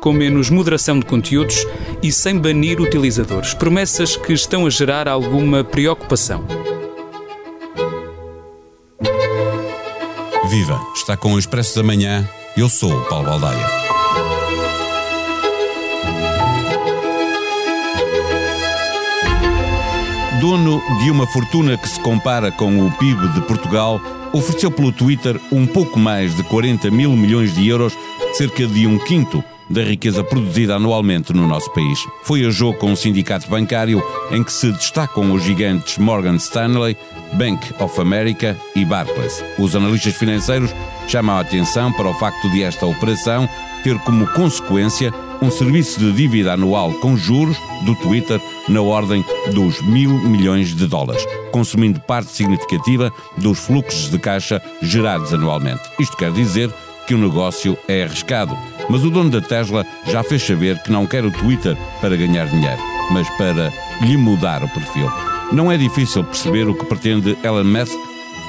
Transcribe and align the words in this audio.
com 0.00 0.12
menos 0.12 0.50
moderação 0.50 0.98
de 0.98 1.06
conteúdos 1.06 1.66
e 2.02 2.12
sem 2.12 2.38
banir 2.38 2.80
utilizadores. 2.80 3.54
Promessas 3.54 4.16
que 4.16 4.32
estão 4.32 4.66
a 4.66 4.70
gerar 4.70 5.08
alguma 5.08 5.64
preocupação. 5.64 6.44
Viva! 10.48 10.80
Está 10.94 11.16
com 11.16 11.34
o 11.34 11.38
Expresso 11.38 11.76
da 11.76 11.82
Manhã. 11.82 12.28
Eu 12.56 12.68
sou 12.68 12.92
o 12.92 13.04
Paulo 13.04 13.26
Baldaia. 13.26 13.66
Dono 20.40 20.80
de 21.02 21.10
uma 21.10 21.26
fortuna 21.26 21.76
que 21.76 21.88
se 21.88 22.00
compara 22.00 22.50
com 22.50 22.86
o 22.86 22.90
PIB 22.92 23.28
de 23.34 23.40
Portugal, 23.42 24.00
ofereceu 24.32 24.70
pelo 24.70 24.92
Twitter 24.92 25.38
um 25.50 25.66
pouco 25.66 25.98
mais 25.98 26.34
de 26.36 26.42
40 26.44 26.90
mil 26.90 27.12
milhões 27.12 27.54
de 27.54 27.68
euros, 27.68 27.92
cerca 28.34 28.66
de 28.66 28.86
um 28.86 28.98
quinto 28.98 29.42
da 29.70 29.82
riqueza 29.82 30.24
produzida 30.24 30.76
anualmente 30.76 31.32
no 31.32 31.46
nosso 31.46 31.70
país. 31.72 31.98
Foi 32.22 32.44
a 32.44 32.50
jogo 32.50 32.78
com 32.78 32.92
o 32.92 32.96
sindicato 32.96 33.48
bancário 33.48 34.02
em 34.30 34.42
que 34.42 34.52
se 34.52 34.72
destacam 34.72 35.32
os 35.32 35.42
gigantes 35.42 35.98
Morgan 35.98 36.36
Stanley, 36.36 36.96
Bank 37.34 37.74
of 37.80 38.00
America 38.00 38.56
e 38.74 38.84
Barclays. 38.84 39.44
Os 39.58 39.76
analistas 39.76 40.14
financeiros 40.14 40.70
chamam 41.06 41.36
a 41.36 41.40
atenção 41.40 41.92
para 41.92 42.08
o 42.08 42.14
facto 42.14 42.50
de 42.50 42.62
esta 42.62 42.86
operação 42.86 43.48
ter 43.82 43.98
como 44.00 44.26
consequência 44.32 45.12
um 45.40 45.50
serviço 45.50 46.00
de 46.00 46.12
dívida 46.12 46.52
anual 46.52 46.92
com 46.94 47.16
juros 47.16 47.56
do 47.84 47.94
Twitter 47.94 48.40
na 48.68 48.82
ordem 48.82 49.24
dos 49.52 49.80
mil 49.82 50.10
milhões 50.10 50.74
de 50.74 50.86
dólares, 50.86 51.24
consumindo 51.52 52.00
parte 52.00 52.30
significativa 52.32 53.12
dos 53.36 53.58
fluxos 53.58 54.10
de 54.10 54.18
caixa 54.18 54.60
gerados 54.82 55.32
anualmente. 55.32 55.82
Isto 55.98 56.16
quer 56.16 56.32
dizer 56.32 56.72
que 57.06 57.14
o 57.14 57.18
negócio 57.18 57.78
é 57.86 58.02
arriscado, 58.02 58.56
mas 58.88 59.04
o 59.04 59.10
dono 59.10 59.30
da 59.30 59.40
Tesla 59.40 59.86
já 60.06 60.22
fez 60.22 60.42
saber 60.42 60.82
que 60.82 60.90
não 60.90 61.06
quer 61.06 61.24
o 61.24 61.30
Twitter 61.30 61.76
para 62.00 62.16
ganhar 62.16 62.46
dinheiro, 62.46 62.80
mas 63.10 63.28
para 63.30 63.72
lhe 64.02 64.16
mudar 64.16 64.62
o 64.62 64.68
perfil. 64.68 65.10
Não 65.52 65.72
é 65.72 65.76
difícil 65.76 66.24
perceber 66.24 66.68
o 66.68 66.74
que 66.74 66.84
pretende 66.84 67.36
Elon 67.42 67.64
Musk 67.64 67.96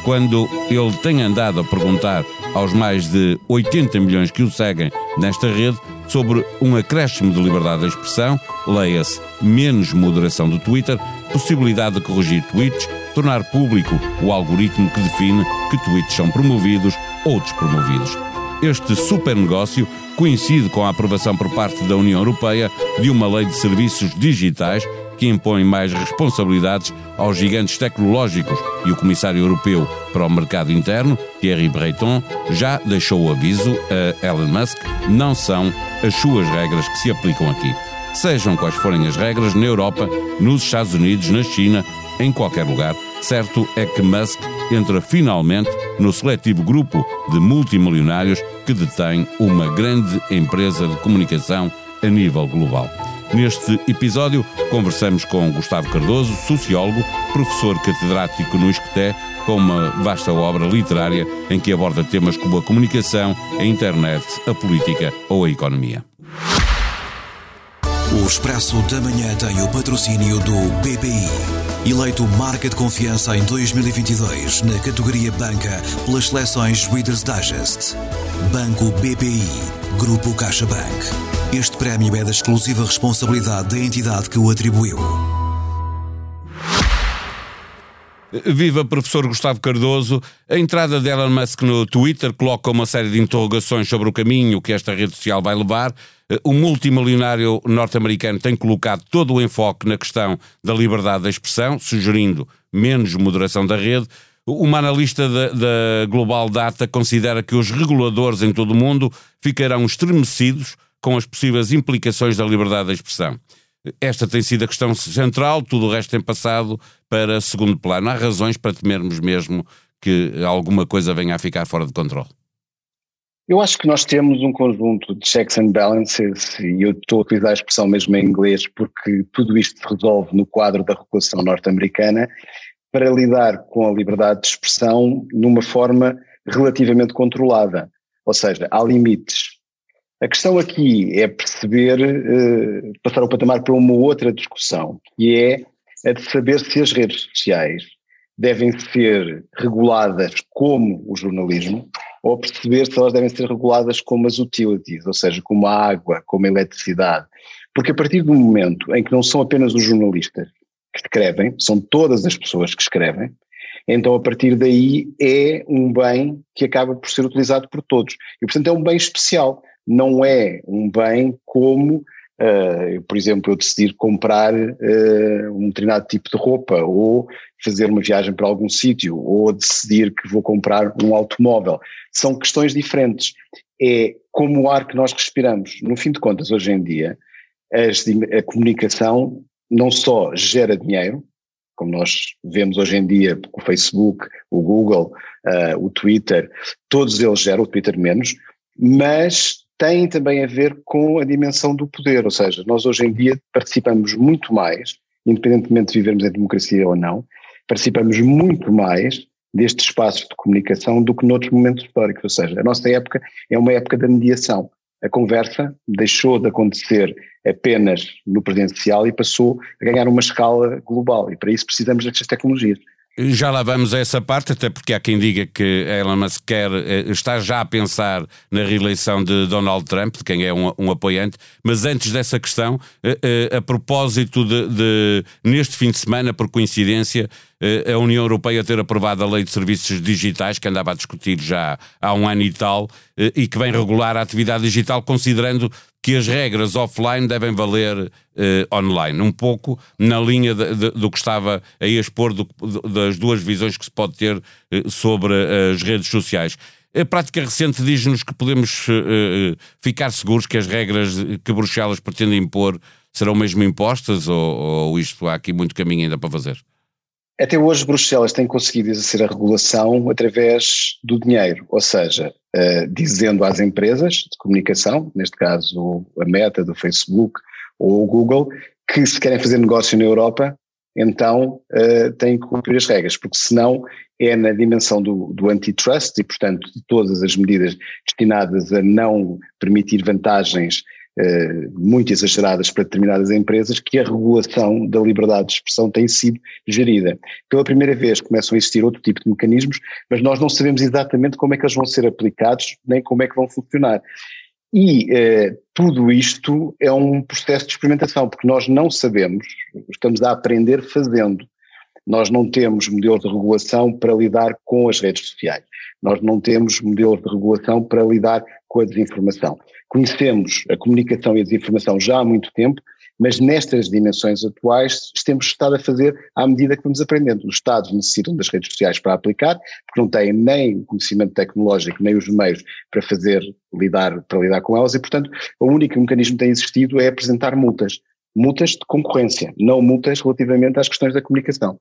quando 0.04 0.50
ele 0.70 0.92
tem 1.02 1.22
andado 1.22 1.59
a 1.59 1.64
perguntar 1.64 2.23
aos 2.54 2.73
mais 2.73 3.08
de 3.08 3.40
80 3.48 4.00
milhões 4.00 4.31
que 4.31 4.44
o 4.44 4.52
seguem 4.52 4.92
nesta 5.18 5.48
rede 5.48 5.78
sobre 6.08 6.44
um 6.62 6.76
acréscimo 6.76 7.31
de 7.31 7.42
liberdade 7.42 7.81
de 7.81 7.88
expressão, 7.88 8.40
leia-se 8.68 9.22
menos 9.42 9.94
moderação 9.94 10.50
do 10.50 10.59
Twitter, 10.59 10.98
possibilidade 11.31 11.96
de 11.96 12.02
corrigir 12.02 12.44
tweets, 12.52 12.90
tornar 13.14 13.44
público 13.52 14.00
o 14.22 14.31
algoritmo 14.31 14.90
que 14.90 15.02
define 15.02 15.46
que 15.70 15.78
tweets 15.86 16.16
são 16.16 16.30
promovidos 16.31 16.96
ou 17.26 17.40
despromovidos. 17.40 18.28
Este 18.62 18.94
super 18.94 19.36
negócio 19.36 19.88
coincide 20.18 20.68
com 20.70 20.84
a 20.84 20.90
aprovação 20.90 21.36
por 21.36 21.50
parte 21.52 21.82
da 21.86 21.96
União 21.96 22.20
Europeia 22.20 22.70
de 23.02 23.10
uma 23.10 23.26
lei 23.34 23.46
de 23.46 23.56
serviços 23.56 24.14
digitais 24.16 24.84
que 25.18 25.28
impõe 25.28 25.64
mais 25.64 25.94
responsabilidades 25.94 26.94
aos 27.18 27.38
gigantes 27.38 27.78
tecnológicos 27.78 28.60
e 28.86 28.92
o 28.92 28.98
Comissário 28.98 29.40
Europeu 29.40 29.88
para 30.12 30.26
o 30.26 30.30
Mercado 30.30 30.72
Interno, 30.74 31.18
Thierry 31.40 31.70
Breton, 31.70 32.22
já 32.52 32.78
deixou 32.80 33.22
o 33.22 33.32
aviso 33.32 33.78
a 34.22 34.28
Elon 34.28 34.48
Musk: 34.48 34.78
não 35.08 35.34
são 35.34 35.74
as 36.04 36.16
suas 36.16 36.48
regras 36.48 36.88
que 36.88 36.98
se 36.98 37.12
aplicam 37.12 37.50
aqui. 37.50 37.74
Sejam 38.14 38.58
quais 38.58 38.76
forem 38.76 39.08
as 39.08 39.16
regras 39.16 39.54
na 39.54 39.66
Europa, 39.66 40.10
nos 40.40 40.64
Estados 40.64 40.94
Unidos, 40.94 41.30
na 41.30 41.44
China, 41.44 41.86
em 42.20 42.32
qualquer 42.32 42.66
lugar, 42.66 42.94
certo 43.22 43.68
é 43.78 43.86
que 43.86 44.02
Musk 44.02 44.40
entra 44.72 45.02
finalmente 45.02 45.70
no 46.00 46.12
seletivo 46.12 46.64
grupo 46.64 47.06
de 47.31 47.39
multimilionários 47.39 48.39
que 48.66 48.73
detém 48.73 49.28
uma 49.39 49.73
grande 49.73 50.22
empresa 50.31 50.88
de 50.88 50.95
comunicação 50.98 51.72
a 52.02 52.08
nível 52.08 52.48
global. 52.48 52.90
Neste 53.34 53.80
episódio, 53.88 54.44
conversamos 54.72 55.23
com 55.23 55.52
Gustavo 55.52 55.90
Cardoso, 55.90 56.34
sociólogo, 56.47 57.03
professor 57.31 57.80
catedrático 57.81 58.57
no 58.57 58.69
Isqueté, 58.69 59.16
com 59.46 59.56
uma 59.56 59.91
vasta 60.03 60.34
obra 60.34 60.66
literária 60.66 61.28
em 61.50 61.59
que 61.59 61.72
aborda 61.72 62.03
temas 62.03 62.38
como 62.38 62.57
a 62.57 62.62
comunicação, 62.63 63.36
a 63.59 63.66
internet, 63.66 64.24
a 64.47 64.53
política 64.53 65.13
ou 65.28 65.46
a 65.46 65.50
economia. 65.50 66.03
O 68.12 68.25
Expresso 68.25 68.81
da 68.84 69.00
Manhã 69.01 69.36
tem 69.36 69.62
o 69.62 69.68
patrocínio 69.68 70.40
do 70.40 70.72
BPI. 70.81 71.59
Eleito 71.85 72.28
Marca 72.38 72.69
de 72.69 72.75
Confiança 72.75 73.35
em 73.38 73.44
2022 73.45 74.62
na 74.63 74.78
categoria 74.79 75.31
Banca 75.31 75.81
pelas 76.06 76.28
seleções 76.28 76.85
Reader's 76.85 77.23
Digest. 77.23 77.95
Banco 78.51 78.91
BPI. 79.00 79.47
Grupo 79.97 80.34
CaixaBank. 80.34 81.06
Este 81.53 81.78
prémio 81.78 82.16
é 82.16 82.23
da 82.23 82.31
exclusiva 82.31 82.84
responsabilidade 82.85 83.69
da 83.69 83.78
entidade 83.79 84.29
que 84.29 84.38
o 84.38 84.50
atribuiu. 84.50 85.38
Viva 88.31 88.85
professor 88.85 89.25
Gustavo 89.25 89.59
Cardoso. 89.59 90.22
A 90.47 90.57
entrada 90.57 91.00
de 91.01 91.09
Elon 91.09 91.29
Musk 91.29 91.63
no 91.63 91.85
Twitter 91.85 92.31
coloca 92.31 92.69
uma 92.69 92.85
série 92.85 93.09
de 93.09 93.19
interrogações 93.19 93.90
sobre 93.90 94.07
o 94.07 94.13
caminho 94.13 94.62
que 94.62 94.72
esta 94.72 94.94
rede 94.94 95.16
social 95.16 95.41
vai 95.41 95.56
levar. 95.56 95.94
O 96.44 96.53
multimilionário 96.53 97.59
norte-americano 97.66 98.38
tem 98.38 98.56
colocado 98.56 99.03
todo 99.09 99.34
o 99.34 99.41
enfoque 99.41 99.88
na 99.88 99.97
questão 99.97 100.38
da 100.63 100.75
liberdade 100.75 101.23
da 101.23 101.29
expressão, 101.29 101.79
sugerindo 101.79 102.47
menos 102.72 103.16
moderação 103.16 103.66
da 103.66 103.75
rede. 103.75 104.06
Uma 104.45 104.78
analista 104.78 105.28
da, 105.28 105.50
da 105.50 106.06
Global 106.07 106.50
Data 106.50 106.88
considera 106.88 107.41
que 107.41 107.56
os 107.56 107.72
reguladores 107.72 108.44
em 108.44 108.53
todo 108.53 108.72
o 108.72 108.75
mundo 108.75 109.12
ficarão 109.41 109.84
estremecidos 109.85 110.75
com 111.01 111.18
as 111.18 111.25
possíveis 111.25 111.72
implicações 111.72 112.38
da 112.38 112.45
liberdade 112.45 112.89
de 112.89 112.94
expressão. 112.94 113.39
Esta 114.00 114.27
tem 114.27 114.41
sido 114.41 114.66
a 114.66 114.67
questão 114.67 114.94
central, 114.94 115.61
tudo 115.61 115.88
o 115.88 115.91
resto 115.91 116.11
tem 116.11 116.22
passado 116.22 116.79
para 117.07 117.41
segundo 117.41 117.77
plano. 117.77 118.09
Há 118.09 118.13
razões 118.13 118.57
para 118.57 118.73
temermos 118.73 119.19
mesmo 119.19 119.66
que 120.01 120.33
alguma 120.45 120.85
coisa 120.85 121.13
venha 121.13 121.35
a 121.35 121.39
ficar 121.39 121.66
fora 121.66 121.85
de 121.85 121.94
controle. 121.94 122.29
Eu 123.47 123.59
acho 123.59 123.79
que 123.79 123.88
nós 123.88 124.05
temos 124.05 124.41
um 124.44 124.51
conjunto 124.51 125.16
de 125.16 125.27
checks 125.27 125.57
and 125.57 125.72
balances, 125.72 126.59
e 126.59 126.83
eu 126.83 126.91
estou 126.91 127.19
a 127.19 127.22
utilizar 127.23 127.50
a 127.50 127.53
expressão 127.53 127.88
mesmo 127.88 128.16
em 128.16 128.23
inglês 128.23 128.67
porque 128.67 129.25
tudo 129.33 129.57
isto 129.57 129.79
se 129.79 129.91
resolve 129.91 130.38
no 130.38 130.45
quadro 130.45 130.83
da 130.83 130.94
regulação 130.94 131.41
norte-americana, 131.41 132.29
para 132.91 133.09
lidar 133.09 133.57
com 133.69 133.88
a 133.88 133.91
liberdade 133.91 134.41
de 134.41 134.47
expressão 134.50 135.27
numa 135.31 135.61
forma 135.61 136.16
relativamente 136.47 137.13
controlada. 137.13 137.89
Ou 138.25 138.33
seja, 138.33 138.67
há 138.69 138.83
limites 138.83 139.59
a 140.22 140.28
questão 140.28 140.57
aqui 140.57 141.18
é 141.19 141.28
perceber, 141.28 142.00
uh, 142.00 142.94
passar 143.02 143.24
o 143.24 143.30
patamar 143.30 143.63
para 143.63 143.74
uma 143.74 143.94
outra 143.94 144.34
discussão, 144.34 145.00
que 145.16 145.35
é 145.35 145.66
a 146.09 146.13
de 146.13 146.22
saber 146.24 146.59
se 146.59 146.81
as 146.81 146.91
redes 146.91 147.22
sociais 147.22 147.84
devem 148.38 148.78
ser 148.80 149.46
reguladas 149.57 150.34
como 150.50 151.03
o 151.07 151.16
jornalismo 151.16 151.90
ou 152.24 152.38
perceber 152.38 152.85
se 152.85 152.97
elas 152.97 153.13
devem 153.13 153.30
ser 153.30 153.47
reguladas 153.47 154.02
como 154.02 154.28
as 154.28 154.40
utilities, 154.40 155.06
ou 155.06 155.13
seja, 155.13 155.41
como 155.41 155.68
a 155.68 155.74
água, 155.74 156.22
como 156.25 156.46
a 156.46 156.50
eletricidade. 156.50 157.25
Porque 157.74 157.91
a 157.91 157.96
partir 157.96 158.22
do 158.22 158.34
momento 158.34 158.94
em 158.96 159.03
que 159.03 159.12
não 159.12 159.24
são 159.24 159.41
apenas 159.41 159.74
os 159.74 159.84
jornalistas 159.84 160.47
que 160.94 161.00
escrevem, 161.00 161.53
são 161.59 161.80
todas 161.80 162.25
as 162.25 162.38
pessoas 162.38 162.74
que 162.74 162.81
escrevem, 162.81 163.31
então 163.88 164.13
a 164.16 164.19
partir 164.19 164.56
daí 164.56 165.07
é 165.19 165.63
um 165.68 165.91
bem 165.91 166.44
que 166.56 166.66
acaba 166.66 166.96
por 166.96 167.09
ser 167.09 167.25
utilizado 167.25 167.68
por 167.69 167.81
todos. 167.81 168.16
E 168.41 168.46
portanto 168.46 168.68
é 168.68 168.72
um 168.72 168.84
bem 168.84 168.96
especial 168.96 169.63
não 169.89 170.23
é 170.23 170.61
um 170.67 170.88
bem 170.88 171.35
como, 171.44 171.95
uh, 172.39 173.01
por 173.07 173.17
exemplo, 173.17 173.51
eu 173.51 173.57
decidir 173.57 173.95
comprar 173.95 174.53
uh, 174.53 175.51
um 175.51 175.69
determinado 175.69 176.05
tipo 176.05 176.29
de 176.29 176.38
roupa 176.38 176.75
ou 176.83 177.27
fazer 177.63 177.89
uma 177.89 178.00
viagem 178.00 178.31
para 178.31 178.45
algum 178.45 178.69
sítio 178.69 179.17
ou 179.17 179.51
decidir 179.51 180.13
que 180.13 180.29
vou 180.29 180.44
comprar 180.44 180.94
um 181.03 181.16
automóvel. 181.16 181.79
São 182.11 182.38
questões 182.38 182.72
diferentes. 182.72 183.33
É 183.81 184.16
como 184.31 184.61
o 184.61 184.69
ar 184.69 184.85
que 184.85 184.95
nós 184.95 185.11
respiramos. 185.11 185.79
No 185.81 185.97
fim 185.97 186.11
de 186.11 186.19
contas, 186.19 186.51
hoje 186.51 186.71
em 186.71 186.83
dia, 186.83 187.18
as, 187.74 188.06
a 188.38 188.44
comunicação 188.44 189.44
não 189.71 189.89
só 189.89 190.35
gera 190.35 190.77
dinheiro, 190.77 191.24
como 191.75 191.92
nós 191.92 192.35
vemos 192.44 192.77
hoje 192.77 192.97
em 192.97 193.07
dia, 193.07 193.39
o 193.53 193.62
Facebook, 193.62 194.27
o 194.51 194.62
Google, 194.62 195.13
uh, 195.47 195.83
o 195.83 195.89
Twitter, 195.89 196.51
todos 196.89 197.19
eles 197.19 197.39
geram, 197.39 197.63
o 197.63 197.68
Twitter 197.68 197.97
menos, 197.97 198.35
mas 198.77 199.65
tem 199.80 200.08
também 200.08 200.44
a 200.44 200.48
ver 200.48 200.78
com 200.84 201.20
a 201.20 201.24
dimensão 201.24 201.74
do 201.74 201.88
poder, 201.88 202.26
ou 202.26 202.31
seja, 202.31 202.64
nós 202.68 202.86
hoje 202.86 203.06
em 203.06 203.14
dia 203.14 203.40
participamos 203.54 204.14
muito 204.14 204.54
mais, 204.54 204.98
independentemente 205.26 205.94
de 205.94 206.00
vivermos 206.00 206.26
em 206.26 206.31
democracia 206.31 206.88
ou 206.88 206.98
não, 206.98 207.26
participamos 207.66 208.20
muito 208.20 208.72
mais 208.72 209.26
deste 209.54 209.80
espaço 209.80 210.28
de 210.28 210.36
comunicação 210.36 211.02
do 211.02 211.16
que 211.16 211.26
noutros 211.26 211.52
momentos 211.52 211.86
históricos, 211.86 212.24
ou 212.24 212.30
seja, 212.30 212.60
a 212.60 212.64
nossa 212.64 212.88
época 212.92 213.22
é 213.50 213.58
uma 213.58 213.72
época 213.72 213.98
da 213.98 214.08
mediação. 214.08 214.70
A 215.02 215.08
conversa 215.08 215.74
deixou 215.88 216.38
de 216.38 216.50
acontecer 216.50 217.16
apenas 217.48 218.06
no 218.28 218.42
presencial 218.42 219.08
e 219.08 219.14
passou 219.14 219.60
a 219.81 219.86
ganhar 219.86 220.10
uma 220.10 220.20
escala 220.20 220.81
global, 220.86 221.31
e 221.31 221.38
para 221.38 221.52
isso 221.52 221.66
precisamos 221.66 222.04
destas 222.04 222.28
tecnologias. 222.28 222.78
Já 223.27 223.51
lá 223.51 223.63
vamos 223.63 223.94
a 223.94 224.00
essa 224.00 224.21
parte, 224.21 224.54
até 224.54 224.69
porque 224.69 224.94
há 224.94 225.00
quem 225.00 225.19
diga 225.19 225.45
que 225.45 225.86
Elon 226.00 226.16
Musk 226.16 226.42
quer, 226.45 226.71
eh, 226.71 227.04
está 227.10 227.38
já 227.38 227.60
a 227.60 227.66
pensar 227.66 228.25
na 228.50 228.63
reeleição 228.63 229.21
de 229.21 229.45
Donald 229.48 229.83
Trump, 229.83 230.16
de 230.16 230.24
quem 230.24 230.45
é 230.45 230.54
um, 230.54 230.71
um 230.77 230.89
apoiante, 230.89 231.38
mas 231.62 231.83
antes 231.83 232.13
dessa 232.13 232.39
questão, 232.39 232.80
a, 233.04 233.10
eh, 233.21 233.50
a, 233.51 233.57
a 233.57 233.62
propósito 233.62 234.45
de, 234.45 234.69
de, 234.69 235.25
neste 235.44 235.75
fim 235.75 235.92
de 235.92 235.98
semana, 235.98 236.33
por 236.33 236.50
coincidência, 236.50 237.30
a 237.61 237.97
União 237.97 238.23
Europeia 238.23 238.63
ter 238.63 238.79
aprovado 238.79 239.23
a 239.23 239.27
Lei 239.27 239.44
de 239.44 239.51
Serviços 239.51 240.01
Digitais, 240.01 240.59
que 240.59 240.67
andava 240.67 240.91
a 240.91 240.95
discutir 240.95 241.39
já 241.41 241.77
há 242.01 242.13
um 242.13 242.27
ano 242.27 242.41
e 242.41 242.53
tal, 242.53 242.88
e 243.35 243.47
que 243.47 243.57
vem 243.57 243.71
regular 243.71 244.15
a 244.15 244.21
atividade 244.21 244.63
digital, 244.63 245.01
considerando 245.01 245.69
que 246.01 246.15
as 246.15 246.27
regras 246.27 246.75
offline 246.75 247.27
devem 247.27 247.53
valer 247.53 248.11
eh, 248.35 248.65
online, 248.73 249.19
um 249.21 249.31
pouco 249.31 249.77
na 249.97 250.19
linha 250.19 250.56
de, 250.56 250.75
de, 250.75 250.91
do 250.91 251.11
que 251.11 251.17
estava 251.17 251.61
a 251.79 251.85
expor 251.85 252.33
do, 252.33 252.47
das 252.89 253.17
duas 253.17 253.44
visões 253.44 253.77
que 253.77 253.83
se 253.83 253.91
pode 253.91 254.15
ter 254.15 254.41
eh, 254.71 254.83
sobre 254.88 255.33
as 255.73 255.81
redes 255.81 256.07
sociais. 256.07 256.57
A 256.95 257.06
prática 257.06 257.41
recente 257.41 257.83
diz-nos 257.83 258.23
que 258.23 258.33
podemos 258.33 258.88
ficar 259.79 260.09
seguros 260.09 260.47
que 260.47 260.57
as 260.57 260.65
regras 260.65 261.13
que 261.44 261.53
Bruxelas 261.53 262.00
pretende 262.00 262.35
impor 262.35 262.79
serão 263.13 263.35
mesmo 263.35 263.63
impostas 263.63 264.27
ou, 264.27 264.57
ou, 264.57 265.00
isto 265.00 265.27
há 265.27 265.35
aqui 265.35 265.53
muito 265.53 265.75
caminho 265.75 266.03
ainda 266.03 266.17
para 266.17 266.31
fazer? 266.31 266.59
Até 267.39 267.57
hoje 267.57 267.86
Bruxelas 267.86 268.33
tem 268.33 268.45
conseguido 268.45 268.89
exercer 268.89 269.24
a 269.24 269.27
regulação 269.27 270.09
através 270.09 271.00
do 271.01 271.18
dinheiro, 271.18 271.65
ou 271.69 271.80
seja, 271.80 272.33
uh, 272.53 272.88
dizendo 272.91 273.45
às 273.45 273.62
empresas 273.62 274.15
de 274.15 274.38
comunicação, 274.38 275.09
neste 275.15 275.38
caso 275.38 276.06
a 276.19 276.25
Meta 276.25 276.65
do 276.65 276.75
Facebook 276.75 277.39
ou 277.80 278.03
o 278.03 278.07
Google, 278.07 278.50
que 278.91 279.06
se 279.06 279.18
querem 279.21 279.39
fazer 279.39 279.57
negócio 279.57 279.97
na 279.97 280.03
Europa, 280.03 280.53
então 280.97 281.62
uh, 281.71 282.12
têm 282.18 282.38
que 282.38 282.45
cumprir 282.45 282.75
as 282.75 282.88
regras, 282.88 283.15
porque 283.15 283.38
senão 283.38 283.85
é 284.19 284.35
na 284.35 284.51
dimensão 284.51 285.01
do, 285.01 285.31
do 285.33 285.50
antitrust 285.50 286.19
e, 286.19 286.24
portanto, 286.25 286.69
de 286.74 286.83
todas 286.88 287.24
as 287.24 287.38
medidas 287.38 287.77
destinadas 288.06 288.74
a 288.74 288.81
não 288.81 289.39
permitir 289.57 290.03
vantagens 290.03 290.83
muito 291.74 292.13
exageradas 292.13 292.71
para 292.71 292.83
determinadas 292.83 293.30
empresas, 293.31 293.80
que 293.80 294.00
a 294.00 294.04
regulação 294.04 294.86
da 294.88 295.00
liberdade 295.00 295.48
de 295.48 295.54
expressão 295.54 295.89
tem 295.89 296.07
sido 296.07 296.39
gerida. 296.68 297.18
Pela 297.50 297.63
primeira 297.63 297.95
vez 297.95 298.21
começam 298.21 298.56
a 298.56 298.57
existir 298.57 298.83
outro 298.83 299.01
tipo 299.01 299.21
de 299.24 299.30
mecanismos, 299.30 299.80
mas 300.10 300.21
nós 300.21 300.39
não 300.39 300.50
sabemos 300.50 300.81
exatamente 300.81 301.38
como 301.38 301.54
é 301.54 301.57
que 301.57 301.63
eles 301.63 301.75
vão 301.75 301.86
ser 301.86 302.06
aplicados, 302.06 302.77
nem 302.88 303.01
como 303.01 303.24
é 303.24 303.27
que 303.27 303.36
vão 303.36 303.50
funcionar. 303.50 304.01
E 304.71 305.12
eh, 305.12 305.57
tudo 305.74 306.12
isto 306.12 306.75
é 306.80 306.92
um 306.92 307.21
processo 307.21 307.66
de 307.66 307.71
experimentação, 307.71 308.30
porque 308.30 308.48
nós 308.48 308.68
não 308.68 308.89
sabemos, 308.92 309.48
estamos 309.89 310.21
a 310.21 310.31
aprender 310.31 310.83
fazendo. 310.83 311.45
Nós 312.06 312.30
não 312.30 312.50
temos 312.50 312.88
modelos 312.88 313.21
de 313.21 313.27
regulação 313.27 313.92
para 313.92 314.13
lidar 314.13 314.56
com 314.63 314.88
as 314.88 315.00
redes 315.00 315.30
sociais. 315.30 315.63
Nós 316.01 316.21
não 316.21 316.39
temos 316.39 316.81
modelos 316.81 317.21
de 317.21 317.30
regulação 317.30 317.83
para 317.83 318.04
lidar 318.04 318.44
com 318.68 318.81
a 318.81 318.86
desinformação. 318.86 319.60
Conhecemos 319.89 320.63
a 320.69 320.77
comunicação 320.77 321.36
e 321.36 321.41
a 321.41 321.44
desinformação 321.44 322.00
já 322.00 322.19
há 322.19 322.24
muito 322.24 322.51
tempo, 322.53 322.81
mas 323.19 323.39
nestas 323.39 323.89
dimensões 323.89 324.45
atuais 324.45 325.12
temos 325.25 325.47
estado 325.47 325.75
a 325.75 325.80
fazer 325.80 326.15
à 326.36 326.47
medida 326.47 326.77
que 326.77 326.83
vamos 326.83 327.01
aprendendo. 327.01 327.45
Os 327.45 327.56
Estados 327.56 327.91
necessitam 327.91 328.36
das 328.36 328.47
redes 328.47 328.71
sociais 328.71 328.97
para 328.97 329.13
aplicar, 329.13 329.59
porque 329.86 330.00
não 330.00 330.07
têm 330.07 330.31
nem 330.31 330.77
o 330.77 330.86
conhecimento 330.86 331.33
tecnológico, 331.33 332.01
nem 332.01 332.15
os 332.15 332.30
meios 332.30 332.63
para 332.89 333.01
fazer, 333.01 333.41
lidar, 333.74 334.21
para 334.21 334.39
lidar 334.39 334.62
com 334.62 334.77
elas, 334.77 334.94
e 334.94 335.00
portanto 335.00 335.30
o 335.59 335.65
único 335.65 336.00
mecanismo 336.00 336.38
que 336.38 336.45
tem 336.45 336.51
existido 336.51 337.00
é 337.01 337.07
apresentar 337.07 337.56
multas. 337.56 338.00
Multas 338.35 338.71
de 338.71 338.85
concorrência, 338.88 339.53
não 339.57 339.81
multas 339.81 340.21
relativamente 340.21 340.80
às 340.80 340.88
questões 340.88 341.13
da 341.13 341.21
comunicação. 341.21 341.77